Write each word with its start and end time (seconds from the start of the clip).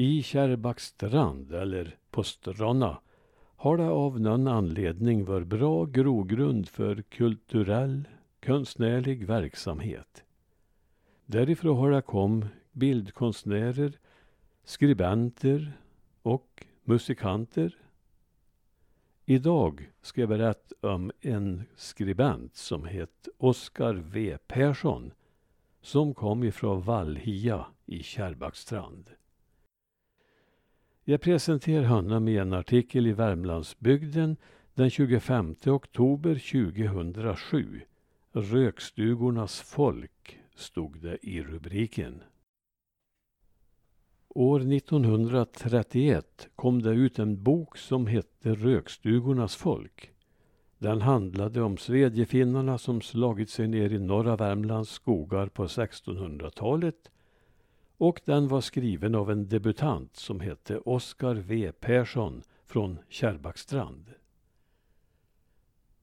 I 0.00 0.22
Kärrbackstrand, 0.22 1.52
eller 1.52 1.96
på 2.10 2.22
Stronna, 2.22 3.00
har 3.56 3.76
det 3.76 3.88
av 3.88 4.20
någon 4.20 4.48
anledning 4.48 5.24
varit 5.24 5.46
bra 5.46 5.84
grogrund 5.84 6.68
för 6.68 7.02
kulturell, 7.02 8.08
konstnärlig 8.44 9.26
verksamhet. 9.26 10.24
Därifrån 11.26 11.76
har 11.76 11.90
det 11.90 12.02
kom 12.02 12.46
bildkonstnärer, 12.72 13.98
skribenter 14.64 15.72
och 16.22 16.66
musikanter. 16.84 17.76
Idag 19.24 19.90
ska 20.02 20.20
jag 20.20 20.28
berätta 20.28 20.88
om 20.92 21.12
en 21.20 21.62
skribent 21.76 22.56
som 22.56 22.84
heter 22.84 23.32
Oskar 23.38 23.94
V 23.94 24.38
Persson 24.46 25.12
som 25.82 26.14
kom 26.14 26.44
ifrån 26.44 26.82
Vallhia 26.82 27.66
i 27.86 28.02
Kärrbackstrand. 28.02 29.10
Jag 31.10 31.20
presenterar 31.20 31.84
honom 31.84 32.28
i 32.28 32.36
en 32.36 32.52
artikel 32.52 33.06
i 33.06 33.12
Värmlandsbygden 33.12 34.36
den 34.74 34.90
25 34.90 35.54
oktober 35.66 36.34
2007. 36.34 37.80
Rökstugornas 38.32 39.60
folk 39.60 40.38
stod 40.54 41.00
det 41.00 41.18
i 41.22 41.42
rubriken. 41.42 42.22
År 44.28 44.60
1931 44.60 46.48
kom 46.54 46.82
det 46.82 46.90
ut 46.90 47.18
en 47.18 47.42
bok 47.42 47.76
som 47.76 48.06
hette 48.06 48.54
Rökstugornas 48.54 49.56
folk. 49.56 50.10
Den 50.78 51.00
handlade 51.00 51.62
om 51.62 51.76
svedjefinnarna 51.76 52.78
som 52.78 53.00
slagit 53.00 53.50
sig 53.50 53.68
ner 53.68 53.92
i 53.92 53.98
norra 53.98 54.36
Värmlands 54.36 54.90
skogar 54.90 55.46
på 55.46 55.66
1600-talet 55.66 57.10
och 58.00 58.20
den 58.24 58.48
var 58.48 58.60
skriven 58.60 59.14
av 59.14 59.30
en 59.30 59.48
debutant 59.48 60.16
som 60.16 60.40
hette 60.40 60.78
Oskar 60.78 61.34
V 61.34 61.72
Persson 61.72 62.42
från 62.66 62.98
Kärrbackstrand. 63.08 64.10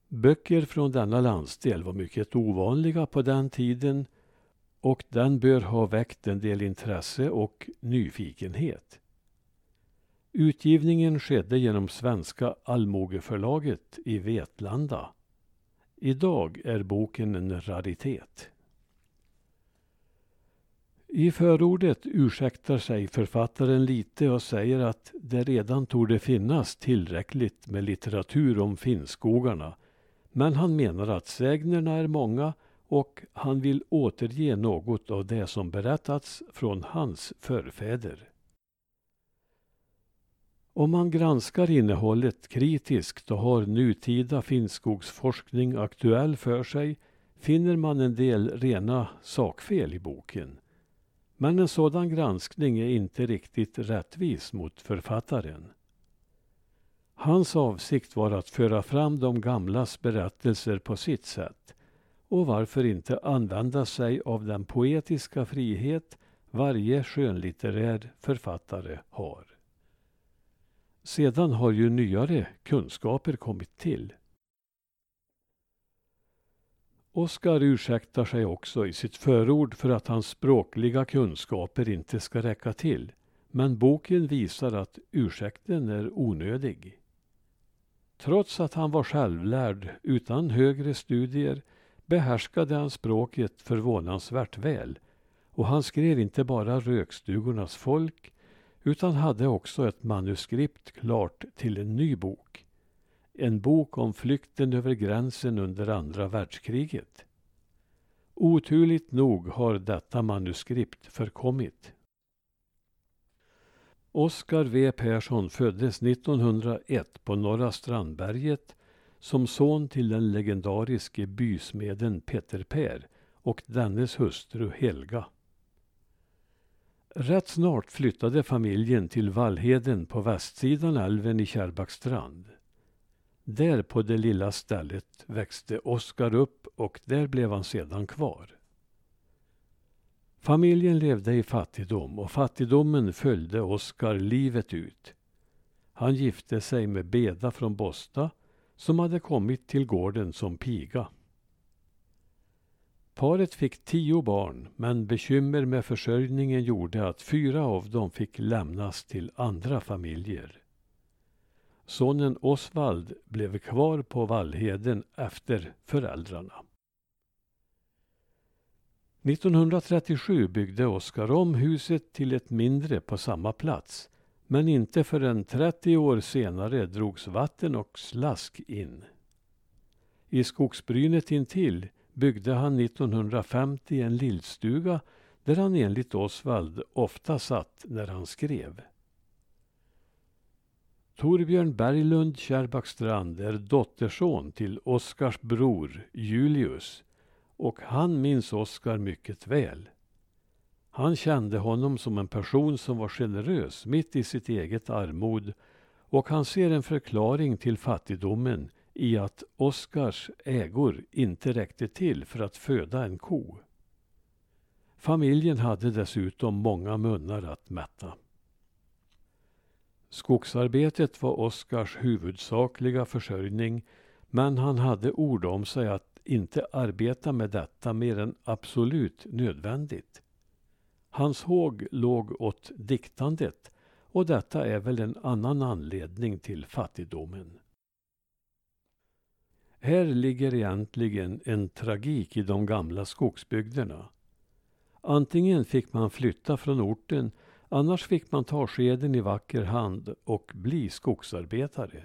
Böcker 0.08 0.62
från 0.62 0.92
denna 0.92 1.22
landsdel 1.22 1.84
var 1.84 1.94
mycket 1.94 2.36
ovanliga 2.36 3.06
på 3.06 3.22
den 3.22 3.50
tiden 3.50 4.06
och 4.82 5.04
den 5.10 5.40
bör 5.40 5.62
ha 5.62 5.86
väckt 5.86 6.28
en 6.28 6.40
del 6.40 6.62
intresse 6.62 7.30
och 7.30 7.70
nyfikenhet. 7.80 9.00
Utgivningen 10.32 11.20
skedde 11.20 11.58
genom 11.58 11.88
Svenska 11.88 12.56
Allmogeförlaget 12.64 14.00
i 14.06 14.20
Vetlanda. 14.20 15.14
Idag 15.96 16.62
är 16.66 16.84
boken 16.84 17.36
en 17.36 17.62
raritet. 17.62 18.50
I 21.20 21.32
förordet 21.32 22.00
ursäktar 22.04 22.78
sig 22.78 23.08
författaren 23.08 23.86
lite 23.86 24.30
och 24.30 24.42
säger 24.42 24.80
att 24.80 25.12
det 25.22 25.44
redan 25.44 25.86
torde 25.86 26.20
finnas 26.20 26.76
tillräckligt 26.76 27.68
med 27.68 27.84
litteratur 27.84 28.60
om 28.60 28.78
finnskogarna. 28.78 29.76
Men 30.32 30.54
han 30.54 30.76
menar 30.76 31.08
att 31.08 31.28
sägnerna 31.28 31.92
är 31.92 32.08
många 32.08 32.54
och 32.88 33.26
han 33.34 33.62
vill 33.62 33.84
återge 33.90 34.56
något 34.56 35.12
av 35.12 35.26
det 35.26 35.48
som 35.48 35.70
berättats 35.70 36.44
från 36.54 36.84
hans 36.84 37.34
förfäder. 37.40 38.30
Om 40.74 40.92
man 40.92 41.12
granskar 41.12 41.72
innehållet 41.72 42.48
kritiskt 42.48 43.32
och 43.32 43.38
har 43.38 43.66
nutida 43.66 44.42
finnskogsforskning 44.42 45.76
aktuell 45.76 46.38
för 46.38 46.64
sig 46.64 46.98
finner 47.40 47.76
man 47.76 48.00
en 48.00 48.16
del 48.16 48.60
rena 48.60 49.08
sakfel 49.22 49.94
i 49.94 50.00
boken. 50.00 50.58
Men 51.38 51.60
en 51.60 51.68
sådan 51.68 52.10
granskning 52.10 52.80
är 52.80 52.90
inte 52.90 53.26
riktigt 53.26 53.80
rättvis 53.80 54.54
mot 54.54 54.82
författaren. 54.82 55.68
Hans 57.14 57.56
avsikt 57.56 58.16
var 58.16 58.32
att 58.32 58.50
föra 58.50 58.82
fram 58.82 59.20
de 59.20 59.42
gamlas 59.42 60.02
berättelser 60.02 60.80
på 60.80 60.98
sitt 60.98 61.26
sätt 61.26 61.76
och 62.28 62.46
varför 62.46 62.84
inte 62.84 63.20
använda 63.24 63.86
sig 63.86 64.22
av 64.26 64.46
den 64.46 64.66
poetiska 64.66 65.46
frihet 65.46 66.18
varje 66.52 67.04
skönlitterär 67.04 68.14
författare 68.20 69.00
har. 69.10 69.46
Sedan 71.04 71.52
har 71.52 71.72
ju 71.72 71.90
nyare 71.90 72.48
kunskaper 72.64 73.36
kommit 73.36 73.78
till. 73.78 74.14
Oskar 77.18 77.64
ursäktar 77.64 78.26
sig 78.26 78.46
också 78.46 78.88
i 78.88 78.94
sitt 78.94 79.16
förord 79.16 79.76
för 79.76 79.90
att 79.90 80.08
hans 80.08 80.28
språkliga 80.28 81.06
kunskaper 81.06 81.90
inte 81.90 82.20
ska 82.20 82.42
räcka 82.42 82.74
till. 82.74 83.12
Men 83.52 83.78
boken 83.78 84.28
visar 84.28 84.72
att 84.72 85.00
ursäkten 85.12 85.90
är 85.90 86.20
onödig. 86.20 87.00
Trots 88.18 88.60
att 88.60 88.74
han 88.74 88.92
var 88.92 89.04
självlärd 89.04 89.90
utan 90.04 90.50
högre 90.50 90.94
studier 90.94 91.62
behärskade 92.06 92.76
han 92.76 92.90
språket 92.90 93.62
förvånansvärt 93.62 94.58
väl 94.58 95.00
och 95.52 95.68
han 95.68 95.84
skrev 95.84 96.20
inte 96.20 96.44
bara 96.44 96.80
Rökstugornas 96.80 97.76
folk 97.76 98.34
utan 98.84 99.14
hade 99.14 99.48
också 99.48 99.88
ett 99.88 100.04
manuskript 100.04 100.92
klart 100.92 101.46
till 101.56 101.78
en 101.78 101.96
ny 101.96 102.16
bok. 102.16 102.67
En 103.40 103.60
bok 103.60 103.98
om 103.98 104.14
flykten 104.14 104.74
över 104.74 104.94
gränsen 104.94 105.60
under 105.60 105.88
andra 105.88 106.28
världskriget. 106.28 107.26
Oturligt 108.34 109.12
nog 109.12 109.48
har 109.48 109.80
detta 109.80 110.22
manuskript 110.22 111.06
förkommit. 111.06 111.94
Oskar 114.12 114.64
W 114.64 114.92
Persson 114.92 115.50
föddes 115.50 116.02
1901 116.02 117.24
på 117.24 117.36
Norra 117.36 117.72
Strandberget 117.72 118.76
som 119.20 119.48
son 119.48 119.88
till 119.90 120.10
den 120.10 120.32
legendariske 120.32 121.28
bysmeden 121.28 122.22
Peter 122.22 122.64
Per 122.64 123.08
och 123.34 123.64
dennes 123.66 124.20
hustru 124.20 124.72
Helga. 124.76 125.26
Rätt 127.16 127.48
snart 127.48 127.92
flyttade 127.92 128.44
familjen 128.44 129.10
till 129.10 129.30
Vallheden 129.30 130.06
på 130.06 130.22
västsidan 130.22 130.98
älven 130.98 131.40
i 131.40 131.46
Kärrbackstrand. 131.46 132.57
Där 133.50 133.82
på 133.82 134.02
det 134.02 134.18
lilla 134.18 134.52
stället 134.52 135.24
växte 135.28 135.80
Oskar 135.80 136.34
upp 136.34 136.68
och 136.76 137.00
där 137.06 137.28
blev 137.28 137.52
han 137.52 137.64
sedan 137.64 138.08
kvar. 138.08 138.58
Familjen 140.40 141.00
levde 141.00 141.34
i 141.34 141.44
fattigdom 141.44 142.20
och 142.20 142.32
fattigdomen 142.32 143.14
följde 143.14 143.62
Oskar 143.62 144.16
livet 144.16 144.74
ut. 144.74 145.14
Han 145.94 146.16
gifte 146.16 146.62
sig 146.62 146.88
med 146.88 147.06
Beda 147.06 147.52
från 147.52 147.76
Bosta 147.76 148.30
som 148.76 149.00
hade 149.00 149.20
kommit 149.20 149.68
till 149.68 149.86
gården 149.86 150.34
som 150.34 150.58
piga. 150.58 151.08
Paret 153.14 153.54
fick 153.54 153.86
tio 153.86 154.22
barn 154.22 154.68
men 154.76 155.08
bekymmer 155.08 155.66
med 155.66 155.86
försörjningen 155.86 156.64
gjorde 156.64 157.08
att 157.08 157.22
fyra 157.22 157.66
av 157.66 157.90
dem 157.90 158.12
fick 158.12 158.40
lämnas 158.40 159.06
till 159.06 159.32
andra 159.36 159.82
familjer. 159.82 160.62
Sonen 161.88 162.38
Osvald 162.42 163.14
blev 163.26 163.60
kvar 163.60 164.02
på 164.02 164.26
Vallheden 164.26 165.04
efter 165.16 165.74
föräldrarna. 165.86 166.54
1937 169.22 170.48
byggde 170.48 170.86
Oskar 170.86 171.32
om 171.32 171.54
huset 171.56 172.14
till 172.14 172.34
ett 172.34 172.50
mindre 172.50 173.02
på 173.02 173.18
samma 173.18 173.54
plats 173.54 174.10
men 174.48 174.68
inte 174.68 175.04
förrän 175.04 175.44
30 175.44 175.98
år 175.98 176.20
senare 176.20 176.86
drogs 176.86 177.28
vatten 177.28 177.76
och 177.76 178.00
slask 178.00 178.60
in. 178.68 179.04
I 180.30 180.44
skogsbrynet 180.44 181.32
intill 181.32 181.88
byggde 182.14 182.54
han 182.54 182.80
1950 182.80 184.02
en 184.02 184.18
lillstuga 184.18 185.02
där 185.44 185.56
han 185.56 185.76
enligt 185.76 186.16
Osvald 186.16 186.82
ofta 186.94 187.40
satt 187.40 187.86
när 187.88 188.08
han 188.08 188.26
skrev. 188.26 188.82
Torbjörn 191.18 191.76
Berglund 191.76 192.38
Kärrbackstrand 192.38 193.40
är 193.40 193.54
dotterson 193.54 194.52
till 194.52 194.80
Oskars 194.84 195.42
bror 195.42 196.08
Julius 196.14 197.04
och 197.56 197.80
han 197.82 198.22
minns 198.22 198.54
Oskar 198.54 198.98
mycket 198.98 199.48
väl. 199.48 199.90
Han 200.90 201.16
kände 201.16 201.58
honom 201.58 201.98
som 201.98 202.18
en 202.18 202.28
person 202.28 202.78
som 202.78 202.98
var 202.98 203.10
generös 203.10 203.86
mitt 203.86 204.16
i 204.16 204.24
sitt 204.24 204.50
eget 204.50 204.90
armod 204.90 205.54
och 206.10 206.30
han 206.30 206.46
ser 206.46 206.72
en 206.72 206.84
förklaring 206.84 207.58
till 207.58 207.78
fattigdomen 207.78 208.72
i 208.94 209.18
att 209.18 209.44
Oskars 209.56 210.32
ägor 210.46 211.04
inte 211.12 211.52
räckte 211.52 211.88
till 211.88 212.26
för 212.26 212.40
att 212.40 212.58
föda 212.58 213.06
en 213.06 213.18
ko. 213.18 213.58
Familjen 214.98 215.58
hade 215.58 215.92
dessutom 215.92 216.56
många 216.56 216.98
munnar 216.98 217.44
att 217.44 217.70
mätta. 217.70 218.14
Skogsarbetet 220.10 221.22
var 221.22 221.40
Oskars 221.40 221.98
huvudsakliga 222.00 223.06
försörjning 223.06 223.84
men 224.30 224.58
han 224.58 224.78
hade 224.78 225.12
ord 225.12 225.46
om 225.46 225.66
sig 225.66 225.88
att 225.88 226.20
inte 226.24 226.68
arbeta 226.74 227.32
med 227.32 227.50
detta 227.50 227.94
mer 227.94 228.20
än 228.20 228.36
absolut 228.44 229.26
nödvändigt. 229.30 230.22
Hans 231.10 231.44
håg 231.44 231.88
låg 231.92 232.42
åt 232.42 232.72
diktandet 232.76 233.72
Och 234.12 234.26
detta 234.26 234.66
är 234.66 234.80
väl 234.80 235.00
en 235.00 235.18
annan 235.24 235.62
anledning 235.62 236.40
till 236.40 236.66
fattigdomen. 236.66 237.60
Här 239.80 240.06
ligger 240.06 240.54
egentligen 240.54 241.42
en 241.46 241.70
tragik 241.70 242.38
i 242.38 242.42
de 242.44 242.66
gamla 242.66 243.06
skogsbygderna. 243.06 244.10
Antingen 245.02 245.66
fick 245.66 245.94
man 245.94 246.10
flytta 246.10 246.58
från 246.58 246.82
orten, 246.82 247.32
annars 247.70 248.04
fick 248.04 248.32
man 248.32 248.44
ta 248.44 248.68
skeden 248.68 249.16
i 249.16 249.22
vacker 249.22 249.64
hand 249.64 250.16
och 250.24 250.52
bli 250.56 250.90
skogsarbetare. 250.90 252.04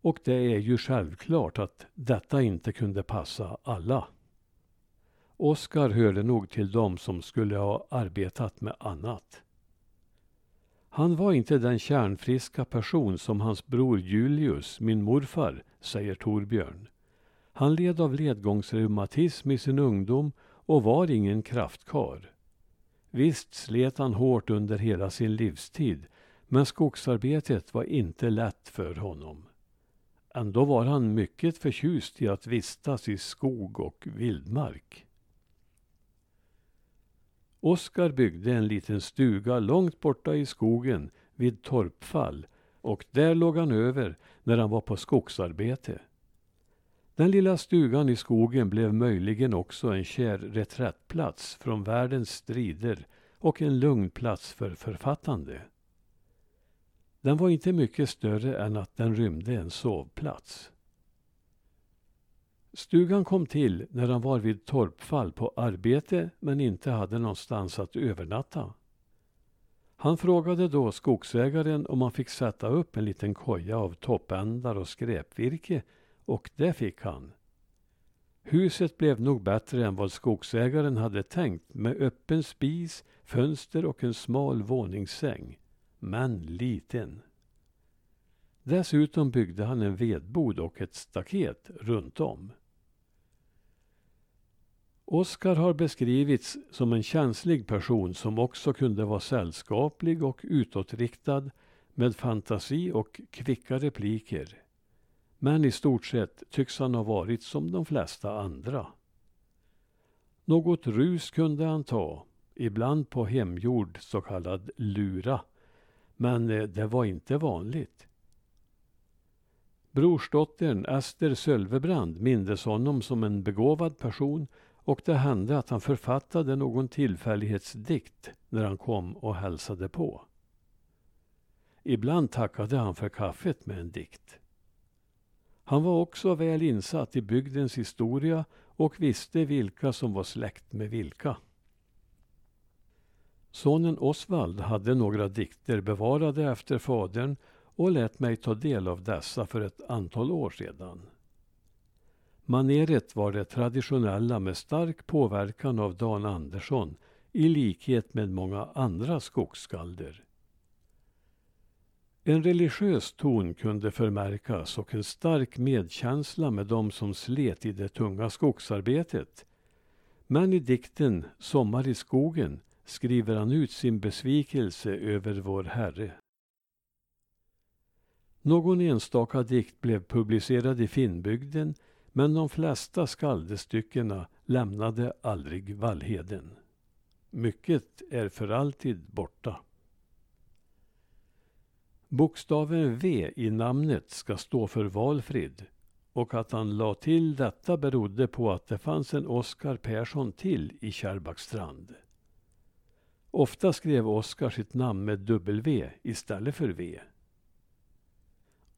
Och 0.00 0.18
det 0.24 0.34
är 0.34 0.58
ju 0.58 0.78
självklart 0.78 1.58
att 1.58 1.86
detta 1.94 2.42
inte 2.42 2.72
kunde 2.72 3.02
passa 3.02 3.58
alla. 3.62 4.08
Oskar 5.36 5.90
hörde 5.90 6.22
nog 6.22 6.50
till 6.50 6.72
dem 6.72 6.98
som 6.98 7.22
skulle 7.22 7.56
ha 7.56 7.86
arbetat 7.90 8.60
med 8.60 8.76
annat. 8.78 9.42
Han 10.88 11.16
var 11.16 11.32
inte 11.32 11.58
den 11.58 11.78
kärnfriska 11.78 12.64
person 12.64 13.18
som 13.18 13.40
hans 13.40 13.66
bror 13.66 14.00
Julius, 14.00 14.80
min 14.80 15.02
morfar, 15.02 15.62
säger 15.80 16.14
Torbjörn. 16.14 16.88
Han 17.52 17.74
led 17.74 18.00
av 18.00 18.14
ledgångsreumatism 18.14 19.50
i 19.50 19.58
sin 19.58 19.78
ungdom 19.78 20.32
och 20.42 20.82
var 20.82 21.10
ingen 21.10 21.42
kraftkar. 21.42 22.31
Visst 23.14 23.54
slet 23.54 23.98
han 23.98 24.14
hårt 24.14 24.50
under 24.50 24.78
hela 24.78 25.10
sin 25.10 25.36
livstid, 25.36 26.06
men 26.48 26.66
skogsarbetet 26.66 27.74
var 27.74 27.84
inte 27.84 28.30
lätt 28.30 28.68
för 28.68 28.94
honom. 28.94 29.46
Ändå 30.34 30.64
var 30.64 30.84
han 30.84 31.14
mycket 31.14 31.58
förtjust 31.58 32.22
i 32.22 32.28
att 32.28 32.46
vistas 32.46 33.08
i 33.08 33.18
skog 33.18 33.80
och 33.80 34.08
vildmark. 34.14 35.06
Oskar 37.60 38.10
byggde 38.10 38.52
en 38.52 38.66
liten 38.66 39.00
stuga 39.00 39.58
långt 39.58 40.00
borta 40.00 40.34
i 40.34 40.46
skogen 40.46 41.10
vid 41.34 41.62
Torpfall 41.62 42.46
och 42.80 43.04
där 43.10 43.34
låg 43.34 43.56
han 43.56 43.72
över 43.72 44.18
när 44.42 44.58
han 44.58 44.70
var 44.70 44.80
på 44.80 44.96
skogsarbete. 44.96 46.00
Den 47.14 47.30
lilla 47.30 47.56
stugan 47.56 48.08
i 48.08 48.16
skogen 48.16 48.70
blev 48.70 48.94
möjligen 48.94 49.54
också 49.54 49.88
en 49.88 50.04
kär 50.04 50.38
reträttplats 50.38 51.54
från 51.54 51.84
världens 51.84 52.30
strider 52.30 53.06
och 53.38 53.62
en 53.62 53.78
lugn 53.78 54.10
plats 54.10 54.52
för 54.52 54.70
författande. 54.70 55.60
Den 57.20 57.36
var 57.36 57.48
inte 57.48 57.72
mycket 57.72 58.10
större 58.10 58.64
än 58.64 58.76
att 58.76 58.96
den 58.96 59.16
rymde 59.16 59.54
en 59.54 59.70
sovplats. 59.70 60.70
Stugan 62.72 63.24
kom 63.24 63.46
till 63.46 63.86
när 63.90 64.08
han 64.08 64.20
var 64.20 64.38
vid 64.38 64.64
Torpfall 64.64 65.32
på 65.32 65.52
arbete 65.56 66.30
men 66.38 66.60
inte 66.60 66.90
hade 66.90 67.18
någonstans 67.18 67.78
att 67.78 67.96
övernatta. 67.96 68.74
Han 69.96 70.18
frågade 70.18 70.68
då 70.68 70.92
skogsägaren 70.92 71.86
om 71.86 72.02
han 72.02 72.12
fick 72.12 72.28
sätta 72.28 72.68
upp 72.68 72.96
en 72.96 73.04
liten 73.04 73.34
koja 73.34 73.76
av 73.76 73.94
toppändar 73.94 74.74
och 74.74 74.88
skräpvirke 74.88 75.82
och 76.24 76.50
det 76.56 76.72
fick 76.72 77.00
han. 77.00 77.32
Huset 78.42 78.98
blev 78.98 79.20
nog 79.20 79.42
bättre 79.42 79.86
än 79.86 79.96
vad 79.96 80.12
skogsägaren 80.12 80.96
hade 80.96 81.22
tänkt 81.22 81.74
med 81.74 81.96
öppen 82.02 82.42
spis, 82.42 83.04
fönster 83.24 83.84
och 83.84 84.04
en 84.04 84.14
smal 84.14 84.62
våningssäng. 84.62 85.58
Men 85.98 86.42
liten. 86.42 87.22
Dessutom 88.62 89.30
byggde 89.30 89.64
han 89.64 89.82
en 89.82 89.96
vedbod 89.96 90.58
och 90.58 90.80
ett 90.80 90.94
staket 90.94 91.70
runt 91.80 92.20
om. 92.20 92.52
Oskar 95.04 95.54
har 95.54 95.74
beskrivits 95.74 96.56
som 96.70 96.92
en 96.92 97.02
känslig 97.02 97.66
person 97.66 98.14
som 98.14 98.38
också 98.38 98.72
kunde 98.72 99.04
vara 99.04 99.20
sällskaplig 99.20 100.22
och 100.22 100.40
utåtriktad 100.42 101.50
med 101.94 102.16
fantasi 102.16 102.92
och 102.92 103.20
kvicka 103.30 103.78
repliker. 103.78 104.61
Men 105.44 105.64
i 105.64 105.70
stort 105.70 106.06
sett 106.06 106.42
tycks 106.50 106.78
han 106.78 106.94
ha 106.94 107.02
varit 107.02 107.42
som 107.42 107.72
de 107.72 107.84
flesta 107.84 108.40
andra. 108.40 108.86
Något 110.44 110.86
rus 110.86 111.30
kunde 111.30 111.64
han 111.64 111.84
ta, 111.84 112.26
ibland 112.54 113.10
på 113.10 113.24
hemgjord 113.24 113.98
så 114.00 114.20
kallad 114.20 114.70
lura. 114.76 115.40
Men 116.16 116.50
eh, 116.50 116.62
det 116.62 116.86
var 116.86 117.04
inte 117.04 117.36
vanligt. 117.36 118.06
Brorsdottern 119.90 120.84
Ester 120.86 121.34
Sölvebrand 121.34 122.20
mindes 122.20 122.64
honom 122.64 123.02
som 123.02 123.24
en 123.24 123.42
begåvad 123.42 123.98
person 123.98 124.46
och 124.74 125.02
det 125.04 125.14
hände 125.14 125.58
att 125.58 125.70
han 125.70 125.80
författade 125.80 126.56
någon 126.56 126.88
tillfällighetsdikt 126.88 128.30
när 128.48 128.64
han 128.64 128.78
kom 128.78 129.16
och 129.16 129.36
hälsade 129.36 129.88
på. 129.88 130.24
Ibland 131.82 132.30
tackade 132.30 132.76
han 132.76 132.94
för 132.94 133.08
kaffet 133.08 133.66
med 133.66 133.78
en 133.78 133.90
dikt. 133.90 134.38
Han 135.72 135.82
var 135.82 136.00
också 136.00 136.34
väl 136.34 136.62
insatt 136.62 137.16
i 137.16 137.22
bygdens 137.22 137.78
historia 137.78 138.44
och 138.54 139.00
visste 139.00 139.44
vilka 139.44 139.92
som 139.92 140.12
var 140.12 140.22
släkt 140.22 140.72
med 140.72 140.90
vilka. 140.90 141.36
Sonen 143.50 143.98
Osvald 143.98 144.60
hade 144.60 144.94
några 144.94 145.28
dikter 145.28 145.80
bevarade 145.80 146.44
efter 146.50 146.78
fadern 146.78 147.36
och 147.76 147.90
lät 147.90 148.18
mig 148.18 148.36
ta 148.36 148.54
del 148.54 148.88
av 148.88 149.02
dessa 149.02 149.46
för 149.46 149.60
ett 149.60 149.80
antal 149.88 150.30
år 150.30 150.50
sedan. 150.50 151.02
Maneret 152.44 153.16
var 153.16 153.32
det 153.32 153.44
traditionella 153.44 154.38
med 154.38 154.56
stark 154.56 155.06
påverkan 155.06 155.78
av 155.78 155.96
Dan 155.96 156.26
Andersson 156.26 156.96
i 157.32 157.48
likhet 157.48 158.14
med 158.14 158.28
många 158.28 158.68
andra 158.74 159.20
skogsskalder. 159.20 160.24
En 162.24 162.42
religiös 162.42 163.12
ton 163.12 163.54
kunde 163.54 163.90
förmärkas 163.90 164.78
och 164.78 164.94
en 164.94 165.04
stark 165.04 165.58
medkänsla 165.58 166.50
med 166.50 166.66
dem 166.66 166.90
som 166.90 167.14
slet 167.14 167.66
i 167.66 167.72
det 167.72 167.88
tunga 167.88 168.30
skogsarbetet. 168.30 169.46
Men 170.26 170.52
i 170.52 170.58
dikten 170.58 171.24
Sommar 171.38 171.88
i 171.88 171.94
skogen 171.94 172.60
skriver 172.84 173.36
han 173.36 173.52
ut 173.52 173.70
sin 173.70 174.00
besvikelse 174.00 174.90
över 174.94 175.34
vår 175.34 175.64
Herre. 175.64 176.12
Någon 178.42 178.80
enstaka 178.80 179.42
dikt 179.42 179.80
blev 179.80 180.04
publicerad 180.04 180.80
i 180.80 180.88
Finnbygden 180.88 181.74
men 182.12 182.34
de 182.34 182.48
flesta 182.48 183.06
skaldestyckena 183.06 184.28
lämnade 184.44 185.12
aldrig 185.22 185.76
Vallheden. 185.76 186.50
Mycket 187.30 188.02
är 188.10 188.28
för 188.28 188.48
alltid 188.48 189.00
borta. 189.10 189.60
Bokstaven 192.12 192.96
V 192.96 193.32
i 193.36 193.50
namnet 193.50 194.10
ska 194.10 194.36
stå 194.36 194.66
för 194.66 194.84
Valfrid 194.84 195.66
och 196.12 196.34
att 196.34 196.52
han 196.52 196.76
la 196.76 196.94
till 196.94 197.36
detta 197.36 197.76
berodde 197.76 198.28
på 198.28 198.52
att 198.52 198.66
det 198.66 198.78
fanns 198.78 199.14
en 199.14 199.26
Oskar 199.26 199.76
Persson 199.76 200.32
till 200.32 200.72
i 200.80 200.92
Kärrbackstrand. 200.92 201.94
Ofta 203.30 203.72
skrev 203.72 204.08
Oskar 204.08 204.50
sitt 204.50 204.74
namn 204.74 205.04
med 205.04 205.18
W 205.18 205.90
istället 206.02 206.54
för 206.54 206.68
V. 206.68 207.00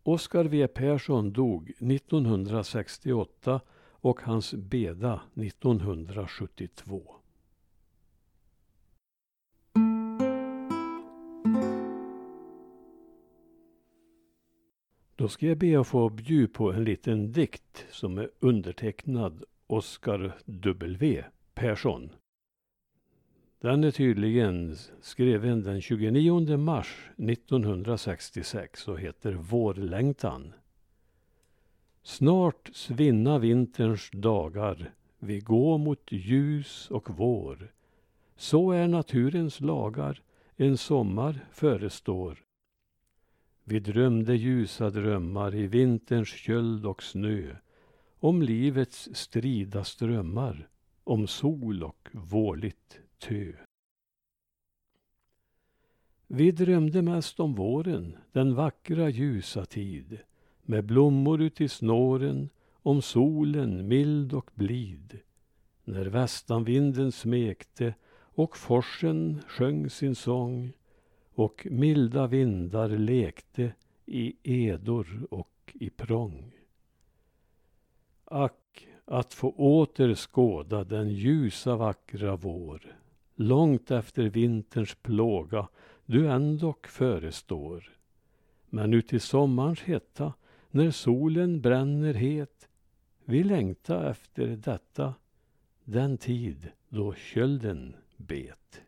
Oskar 0.03 0.45
W 0.45 0.67
Persson 0.67 1.33
dog 1.33 1.71
1968 1.71 3.61
och 3.81 4.21
hans 4.21 4.55
beda 4.55 5.21
1972. 5.35 7.14
Då 15.25 15.28
ska 15.28 15.47
jag 15.47 15.59
be 15.59 15.81
att 15.81 15.87
få 15.87 16.09
bjuda 16.09 16.52
på 16.52 16.73
en 16.73 16.85
liten 16.85 17.33
dikt 17.33 17.87
som 17.90 18.19
är 18.19 18.31
undertecknad 18.40 19.45
Oskar 19.66 20.37
W 20.45 21.25
Persson. 21.54 22.11
Den 23.61 23.85
är 23.85 23.90
tydligen 23.90 24.76
skriven 25.00 25.62
den 25.62 25.81
29 25.81 26.57
mars 26.57 27.11
1966 27.16 28.88
och 28.88 29.00
heter 29.00 29.33
Vårlängtan. 29.33 30.52
Snart 32.02 32.71
svinna 32.73 33.38
vinterns 33.38 34.11
dagar, 34.12 34.90
vi 35.19 35.40
gå 35.40 35.78
mot 35.78 36.12
ljus 36.12 36.90
och 36.90 37.11
vår. 37.11 37.73
Så 38.37 38.71
är 38.71 38.88
naturens 38.88 39.61
lagar, 39.61 40.23
en 40.57 40.76
sommar 40.76 41.47
förestår. 41.52 42.44
Vi 43.66 43.80
drömde 43.80 44.37
ljusa 44.37 44.90
drömmar 44.90 45.54
i 45.54 45.66
vinterns 45.66 46.28
köld 46.28 46.87
och 46.87 47.02
snö 47.02 47.56
om 48.18 48.42
livets 48.42 49.09
strida 49.12 49.85
strömmar, 49.85 50.68
om 51.04 51.26
sol 51.26 51.83
och 51.83 52.09
vårligt 52.12 52.99
tö. 53.18 53.52
Vi 56.26 56.50
drömde 56.50 57.02
mest 57.02 57.40
om 57.40 57.54
våren, 57.54 58.16
den 58.33 58.54
vackra 58.54 59.09
ljusa 59.09 59.64
tid 59.64 60.18
med 60.62 60.85
blommor 60.85 61.42
uti 61.42 61.68
snåren, 61.68 62.49
om 62.73 63.02
solen 63.02 63.88
mild 63.88 64.33
och 64.33 64.50
blid. 64.54 65.18
När 65.85 66.06
västanvinden 66.06 67.12
smekte 67.12 67.94
och 68.14 68.56
forsen 68.56 69.42
sjöng 69.49 69.90
sin 69.90 70.14
sång 70.14 70.73
och 71.35 71.67
milda 71.71 72.26
vindar 72.26 72.88
lekte 72.88 73.73
i 74.07 74.35
edor 74.43 75.26
och 75.31 75.76
i 75.81 75.91
prång. 75.91 76.53
Ack, 78.25 78.88
att 79.05 79.35
få 79.35 79.50
åter 79.50 80.14
skåda 80.14 80.85
den 80.85 81.11
ljusa 81.11 81.76
vackra 81.76 82.37
vår, 82.37 82.97
långt 83.35 83.91
efter 83.91 84.23
vinterns 84.23 84.95
plåga 84.95 85.69
du 86.07 86.29
ändock 86.29 86.87
förestår. 86.87 87.91
Men 88.71 88.95
uti 88.95 89.21
sommarns 89.21 89.81
hetta, 89.81 90.33
när 90.71 90.91
solen 90.91 91.61
bränner 91.61 92.14
het, 92.14 92.69
vi 93.25 93.45
längta 93.45 94.11
efter 94.11 94.47
detta, 94.47 95.14
den 95.85 96.19
tid 96.19 96.71
då 96.88 97.14
kölden 97.14 97.97
bet. 98.17 98.83